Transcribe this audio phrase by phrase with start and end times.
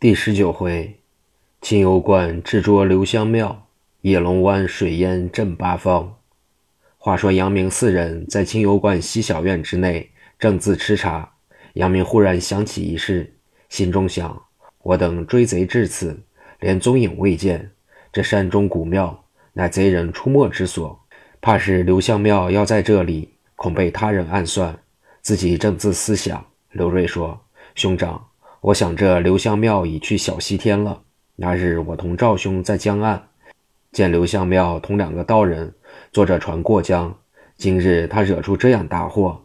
[0.00, 1.00] 第十九回，
[1.60, 3.66] 清幽观制捉刘香庙，
[4.02, 6.14] 野龙湾水淹震八方。
[6.98, 10.08] 话说杨明四人在清幽观西小院之内，
[10.38, 11.28] 正自吃茶。
[11.72, 13.34] 杨明忽然想起一事，
[13.70, 14.40] 心中想：
[14.84, 16.16] 我等追贼至此，
[16.60, 17.68] 连踪影未见。
[18.12, 20.96] 这山中古庙，乃贼人出没之所，
[21.40, 24.78] 怕是刘香庙要在这里，恐被他人暗算。
[25.22, 27.36] 自己正自思想，刘瑞说
[27.74, 28.24] ：“兄长。”
[28.60, 31.02] 我想这刘香庙已去小西天了。
[31.36, 33.28] 那日我同赵兄在江岸，
[33.92, 35.72] 见刘香庙同两个道人
[36.12, 37.16] 坐着船过江。
[37.56, 39.40] 今日他惹出这样大祸，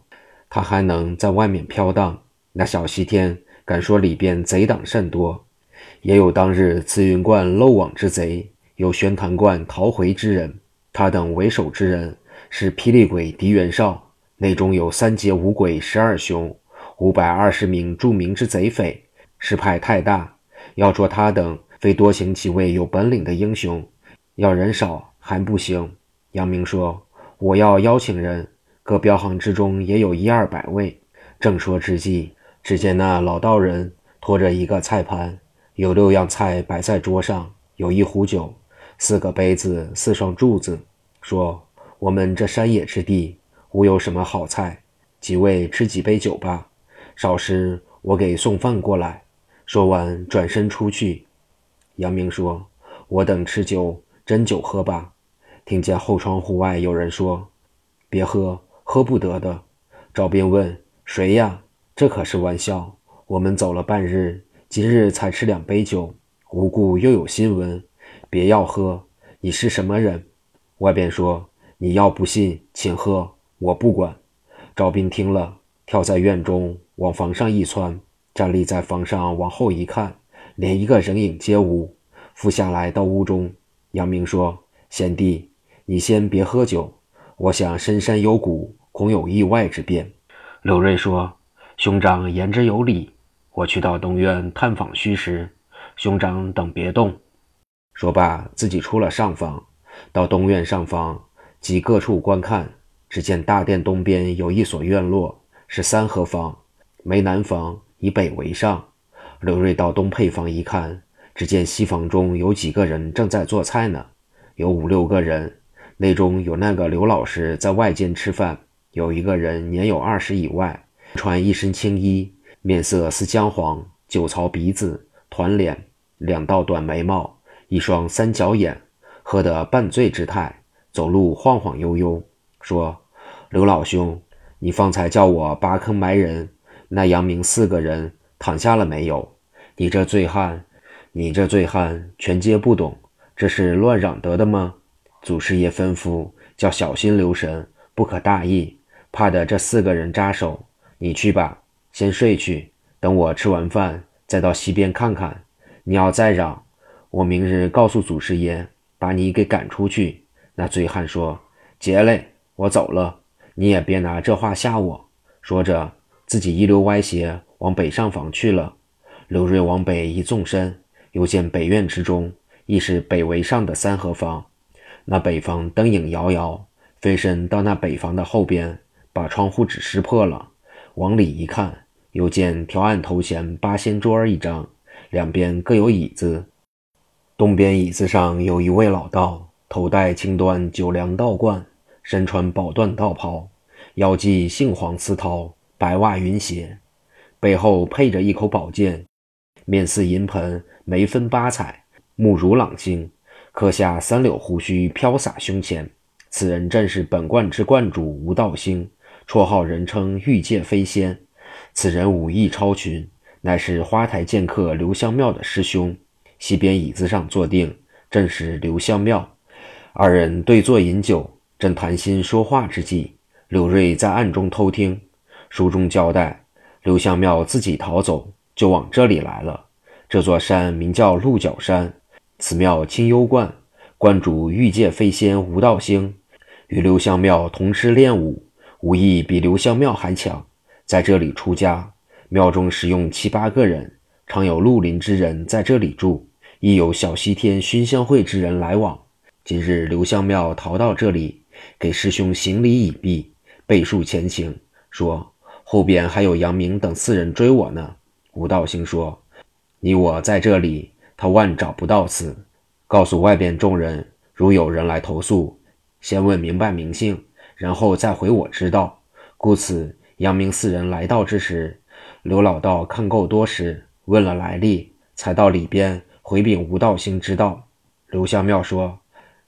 [0.50, 2.20] 他还能在外面飘荡。
[2.52, 5.46] 那小西天敢说里边贼党甚多，
[6.02, 10.52] 也有当日慈云观漏网之贼，有玄坛观逃回之人。
[10.92, 12.16] 他等为首之人
[12.50, 16.56] 是霹雳鬼狄元绍，内中有三杰五鬼十二雄，
[16.98, 19.03] 五百二十名著名之贼匪。
[19.46, 20.34] 事派太大，
[20.76, 23.86] 要捉他等，非多请几位有本领的英雄，
[24.36, 25.94] 要人少还不行。
[26.32, 28.48] 杨明说：“我要邀请人，
[28.82, 30.98] 各镖行之中也有一二百位。”
[31.38, 35.38] 正说之际，只见那老道人拖着一个菜盘，
[35.74, 38.50] 有六样菜摆在桌上，有一壶酒，
[38.96, 40.78] 四个杯子，四双柱子，
[41.20, 41.62] 说
[42.00, 43.36] ：“我们这山野之地，
[43.72, 44.80] 无有什么好菜，
[45.20, 46.66] 几位吃几杯酒吧。
[47.14, 49.20] 少时我给送饭过来。”
[49.66, 51.24] 说完，转身出去。
[51.96, 52.64] 杨明说
[53.08, 55.12] ：“我等吃酒，斟酒喝吧。”
[55.64, 57.48] 听见后窗户外有人说
[58.10, 59.62] ：“别喝，喝不得的。”
[60.12, 61.62] 赵斌问：“谁呀？
[61.96, 62.94] 这可是玩笑。
[63.26, 66.14] 我们走了半日，今日才吃两杯酒，
[66.50, 67.82] 无故又有新闻。
[68.28, 69.02] 别要喝。
[69.40, 70.26] 你是什么人？”
[70.78, 71.48] 外边说
[71.78, 74.14] ：“你要不信，请喝，我不管。”
[74.76, 75.56] 赵斌听了，
[75.86, 77.98] 跳在院中，往房上一窜。
[78.34, 80.16] 站立在房上，往后一看，
[80.56, 81.96] 连一个人影皆无。
[82.34, 83.52] 伏下来到屋中，
[83.92, 84.58] 杨明说
[84.90, 85.52] ：“贤弟，
[85.84, 86.92] 你先别喝酒，
[87.36, 90.10] 我想深山幽谷，恐有意外之变。”
[90.62, 91.32] 刘瑞说
[91.78, 93.08] ：“兄长言之有理，
[93.52, 95.48] 我去到东院探访虚实，
[95.94, 97.16] 兄长等别动。”
[97.94, 99.64] 说罢，自己出了上房，
[100.10, 101.22] 到东院上房，
[101.60, 102.68] 及各处观看。
[103.08, 106.58] 只见大殿东边有一所院落，是三合房，
[107.04, 107.78] 没南房。
[108.04, 108.84] 以北为上，
[109.40, 111.02] 刘瑞到东配房一看，
[111.34, 114.04] 只见西房中有几个人正在做菜呢，
[114.56, 115.50] 有五六个人，
[115.96, 118.58] 内中有那个刘老师在外间吃饭，
[118.90, 125.86] 有一个人年有二十以外，穿一身青衣，面色似姜黄，酒槽鼻子，团脸，
[126.18, 127.38] 两道短眉毛，
[127.68, 128.78] 一双三角眼，
[129.22, 130.54] 喝得半醉之态，
[130.92, 132.22] 走路晃晃悠悠，
[132.60, 132.94] 说
[133.48, 134.20] ：“刘老兄，
[134.58, 136.50] 你方才叫我拔坑埋人。”
[136.88, 139.36] 那杨明四个人躺下了没有？
[139.76, 140.64] 你这醉汉，
[141.10, 142.96] 你这醉汉全皆不懂，
[143.34, 144.74] 这是乱嚷得的吗？
[145.22, 148.76] 祖师爷吩咐叫小心留神，不可大意，
[149.10, 150.64] 怕的这四个人扎手。
[150.98, 151.58] 你去吧，
[151.92, 152.70] 先睡去，
[153.00, 155.42] 等我吃完饭再到西边看看。
[155.82, 156.62] 你要再嚷，
[157.10, 158.66] 我明日告诉祖师爷，
[158.98, 160.24] 把你给赶出去。
[160.54, 161.40] 那醉汉说
[161.80, 163.18] ：“结嘞，我走了，
[163.54, 165.08] 你也别拿这话吓我。”
[165.42, 165.90] 说着。
[166.34, 168.74] 自己一溜歪斜往北上房去了。
[169.28, 170.80] 刘瑞往北一纵身，
[171.12, 172.32] 又见北院之中
[172.66, 174.44] 亦是北围上的三合房。
[175.04, 176.66] 那北房灯影摇摇，
[177.00, 178.76] 飞身到那北房的后边，
[179.12, 180.48] 把窗户纸撕破了。
[180.94, 181.72] 往里一看，
[182.10, 184.68] 又见条案头前八仙桌一张，
[185.10, 186.44] 两边各有椅子。
[187.36, 191.64] 东边椅子上有一位老道，头戴青缎九梁道冠，
[192.02, 193.48] 身穿宝缎道袍，
[193.94, 195.52] 腰系杏黄丝绦。
[195.84, 196.78] 白袜云鞋，
[197.38, 199.04] 背后配着一口宝剑，
[199.66, 201.84] 面似银盆，眉分八彩，
[202.16, 203.10] 目如朗星，
[203.52, 205.86] 刻下三绺胡须飘洒胸前。
[206.30, 208.88] 此人正是本观之观主吴道星，
[209.28, 211.18] 绰号人称玉界飞仙。
[211.74, 213.06] 此人武艺超群，
[213.42, 215.94] 乃是花台剑客刘香庙的师兄。
[216.38, 217.76] 西边椅子上坐定，
[218.10, 219.36] 正是刘香庙。
[219.92, 223.12] 二人对坐饮酒，正谈心说话之际，
[223.48, 224.98] 柳瑞在暗中偷听。
[225.54, 226.46] 书中交代，
[226.82, 229.66] 刘香庙自己逃走，就往这里来了。
[230.08, 231.94] 这座山名叫鹿角山，
[232.40, 233.54] 此庙清幽观，
[233.96, 236.12] 观主玉界飞仙吴道兴，
[236.66, 238.44] 与刘香庙同师练武，
[238.80, 240.44] 武艺比刘香庙还强。
[240.86, 241.88] 在这里出家，
[242.28, 246.26] 庙中使用七八个人，常有绿林之人在这里住，
[246.58, 249.00] 亦有小西天熏香会之人来往。
[249.44, 251.42] 今日刘香庙逃到这里，
[251.78, 253.30] 给师兄行礼已毕，
[253.66, 254.58] 背述前情，
[254.90, 255.30] 说。
[255.64, 257.96] 后边还有杨明等四人追我呢。
[258.34, 259.20] 吴道兴说
[259.80, 262.36] ：“你我在这里，他万找不到此。
[262.86, 265.58] 告诉外边众人，如有人来投诉，
[266.00, 267.20] 先问明白名姓，
[267.56, 269.00] 然后再回我知道。
[269.36, 271.80] 故此，杨明四人来到之时，
[272.22, 277.66] 刘老道看够多时，问了来历，才到里边回禀吴道兴知道。
[278.08, 278.98] 刘香庙说：“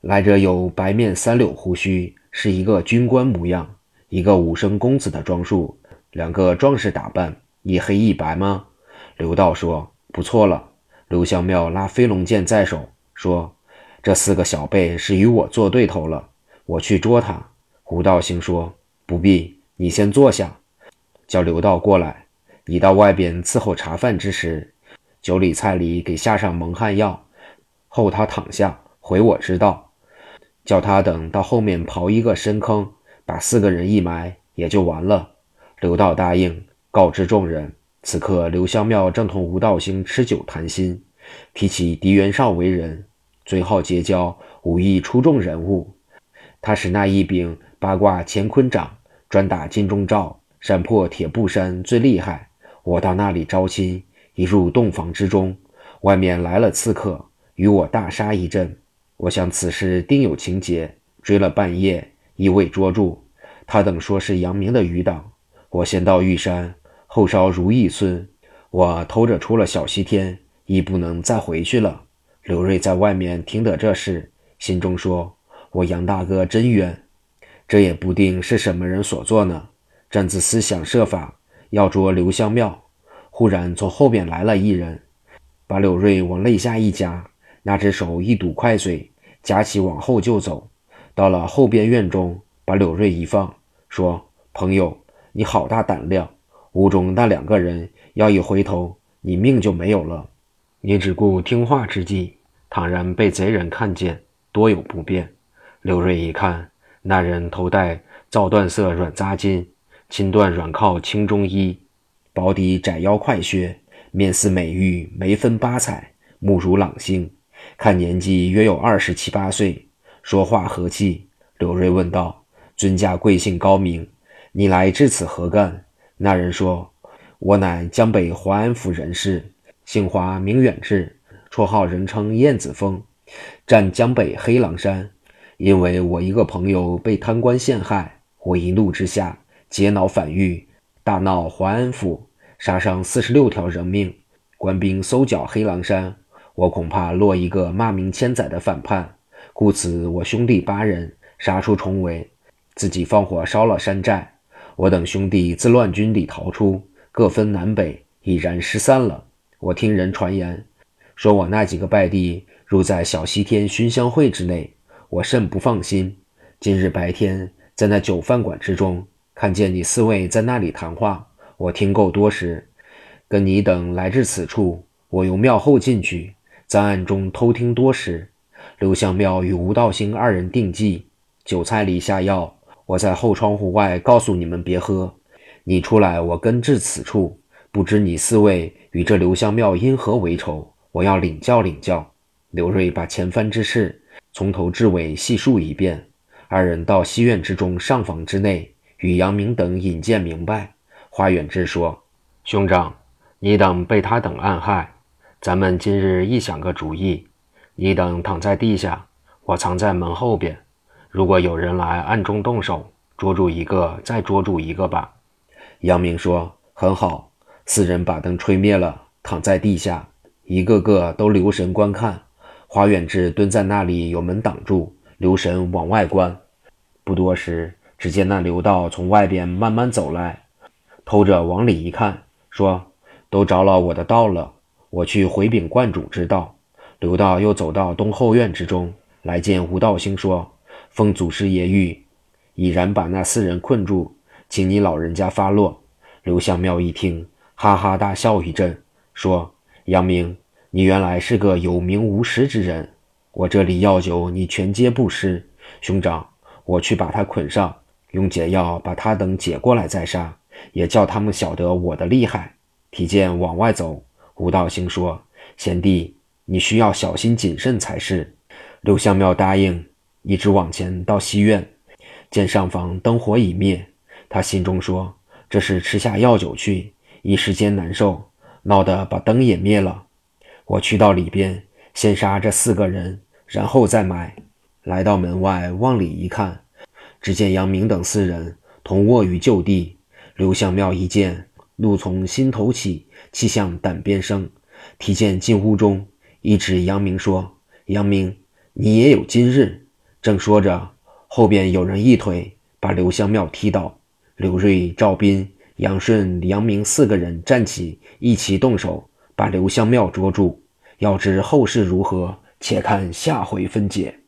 [0.00, 3.64] 来者有白面三绺胡须，是一个军官模样；
[4.08, 5.78] 一个武生公子的装束，
[6.16, 8.64] 两个壮士打扮，一黑一白吗？”
[9.18, 10.70] 刘道说：“不错了。”
[11.08, 13.54] 刘香庙拉飞龙剑在手，说
[14.02, 16.30] ：“这四个小辈是与我做对头了，
[16.64, 17.50] 我去捉他。”
[17.84, 18.72] 胡道兴说
[19.04, 20.56] ：“不必。”你先坐下，
[21.26, 22.24] 叫刘道过来。
[22.64, 24.72] 你到外边伺候茶饭之时，
[25.20, 27.26] 酒里菜里给下上蒙汗药，
[27.88, 29.92] 后他躺下回我知道。
[30.64, 32.90] 叫他等到后面刨一个深坑，
[33.26, 35.35] 把四个人一埋，也就完了。
[35.78, 37.70] 刘道答应，告知众人。
[38.02, 41.02] 此刻刘香庙正同吴道兴吃酒谈心，
[41.52, 43.04] 提起狄元绍为人，
[43.44, 45.94] 最好结交武艺出众人物。
[46.62, 48.96] 他使那一柄八卦乾坤掌。
[49.28, 52.48] 专打金钟罩，闪破铁布衫最厉害。
[52.84, 54.02] 我到那里招亲，
[54.34, 55.54] 一入洞房之中，
[56.02, 57.22] 外面来了刺客，
[57.56, 58.78] 与我大杀一阵。
[59.16, 63.24] 我想此事定有情节，追了半夜，一未捉住。
[63.66, 65.32] 他等说是杨明的余党。
[65.70, 66.74] 我先到玉山，
[67.06, 68.28] 后烧如意村。
[68.70, 72.02] 我偷着出了小西天，亦不能再回去了。
[72.44, 75.36] 刘瑞在外面听得这事，心中说
[75.72, 77.02] ：“我杨大哥真冤。”
[77.66, 79.68] 这也不定是什么人所做呢？
[80.08, 81.34] 正自思想设法
[81.70, 82.84] 要捉刘香庙，
[83.30, 85.02] 忽然从后边来了一人，
[85.66, 87.28] 把柳瑞往肋下一夹，
[87.62, 89.10] 那只手一堵快嘴，
[89.42, 90.68] 夹起往后就走。
[91.14, 93.52] 到了后边院中，把柳瑞一放，
[93.88, 94.24] 说
[94.54, 94.96] ：“朋友，
[95.38, 96.26] 你好大胆量！
[96.72, 100.26] 屋中那两个人要一回头，你命就没有了。
[100.80, 102.38] 你只顾听话之计，
[102.70, 104.18] 倘然被贼人看见，
[104.50, 105.30] 多有不便。”
[105.82, 106.70] 刘瑞一看。
[107.02, 108.00] 那人头戴
[108.30, 109.62] 皂缎色软扎巾，
[110.08, 111.78] 青缎软靠青中衣，
[112.32, 113.78] 薄底窄腰快靴，
[114.12, 117.30] 面似美玉，眉分八彩，目如朗星，
[117.76, 119.86] 看年纪约有二十七八岁，
[120.22, 121.26] 说话和气。
[121.58, 122.42] 刘瑞问道
[122.74, 124.08] ：“尊驾贵姓高明？
[124.58, 125.84] 你来至此何干？”
[126.16, 126.90] 那人说
[127.38, 129.52] ：“我乃江北淮安府人士，
[129.84, 131.14] 姓华名远志，
[131.50, 133.02] 绰号人称燕子峰，
[133.66, 135.10] 占江北黑狼山。”
[135.58, 139.38] 因为我一个朋友被贪官陷害，我一怒之下
[139.68, 140.66] 劫恼反狱，
[141.04, 142.26] 大闹淮安府，
[142.58, 144.14] 杀伤四十六条人命。
[144.56, 146.16] 官兵搜剿黑狼山，
[146.54, 149.16] 我恐怕落一个骂名千载的反叛，
[149.52, 152.30] 故此我兄弟八人杀出重围，
[152.74, 154.35] 自己放火烧了山寨。
[154.76, 159.24] 我等兄弟自乱军里逃出，各分南北，已然失散了。
[159.58, 160.66] 我听人传言，
[161.14, 164.70] 说我那几个败弟入在小西天熏香会之内。
[165.08, 166.14] 我甚不放心。
[166.60, 171.26] 今日白天在那酒饭馆之中，看见你四位在那里谈话，
[171.56, 172.68] 我听够多时，
[173.28, 176.34] 跟你等来至此处，我由庙后进去，
[176.66, 178.28] 在暗中偷听多时。
[178.78, 181.06] 刘香庙与吴道兴二人定计，
[181.44, 182.55] 酒菜里下药，
[182.86, 185.12] 我在后窗户外告诉你们别喝。
[185.64, 187.38] 你出来，我跟至此处，
[187.72, 190.72] 不知你四位与这刘香庙因何为仇？
[190.92, 192.08] 我要领教领教。
[192.50, 194.00] 刘瑞把前番之事。
[194.32, 196.06] 从头至尾细述一遍，
[196.48, 200.74] 二人到西院之中上房之内，与杨明等引荐明白。
[201.08, 202.02] 花远志说
[202.44, 202.94] ：“兄长，
[203.38, 204.92] 你等被他等暗害，
[205.40, 207.26] 咱们今日一想个主意，
[207.74, 209.06] 你等躺在地下，
[209.44, 210.56] 我藏在门后边。
[211.16, 215.14] 如果有人来暗中动手，捉住一个，再捉住一个吧。”
[215.80, 217.30] 杨明说：“很好。”
[217.64, 220.06] 四人把灯吹灭了，躺在地下，
[220.44, 222.20] 一个个都留神观看。
[222.66, 226.36] 华远志蹲在那里，有门挡住，留神往外观。
[227.02, 230.42] 不多时，只见那刘道从外边慢慢走来，
[231.06, 232.84] 偷着往里一看，说
[233.30, 234.52] ：“都着了我的道了，
[234.90, 236.56] 我去回禀观主之道。”
[237.00, 238.92] 刘道又走到东后院之中，
[239.22, 240.52] 来见吴道兴，说
[240.96, 241.94] ：“奉祖师爷谕，
[242.54, 244.16] 已然把那四人困住，
[244.48, 245.82] 请你老人家发落。”
[246.24, 250.34] 刘向庙一听，哈哈大笑一阵，说：“杨明。”
[250.72, 252.94] 你原来是个有名无实之人，
[253.32, 255.46] 我这里药酒你全皆不施。
[255.82, 256.26] 兄长，
[256.64, 257.76] 我去把他捆上，
[258.12, 260.34] 用解药把他等解过来再杀，
[260.72, 262.54] 也叫他们晓得我的厉害。
[262.90, 264.02] 提剑往外走，
[264.36, 265.22] 吴道兴说
[265.58, 268.34] ：“贤弟，你需要小心谨慎才是。”
[268.80, 269.84] 刘香庙答应，
[270.28, 271.64] 一直往前到西院，
[272.32, 273.86] 见上房灯火已灭，
[274.28, 275.14] 他心中说
[275.48, 276.92] ：“这是吃下药酒去，
[277.22, 278.28] 一时间难受，
[278.64, 280.06] 闹得把灯也灭了。”
[280.66, 281.62] 我去到里边，
[281.94, 284.34] 先杀这四个人，然后再埋。
[284.82, 286.60] 来到门外，往里一看，
[287.22, 289.96] 只见杨明等四人同卧于旧地。
[290.34, 294.50] 刘香庙一见，怒从心头起，气向胆边生，
[294.98, 296.04] 提剑进屋中，
[296.40, 298.36] 一指杨明说：“杨明，
[298.72, 299.82] 你也有今日。”
[300.26, 300.90] 正说着，
[301.28, 303.96] 后边有人一腿把刘香庙踢倒。
[304.34, 310.60] 刘瑞、赵斌、杨顺、杨明四个人站起，一起动手，把刘香庙捉住。
[310.98, 314.18] 要知后事如何，且看下回分解。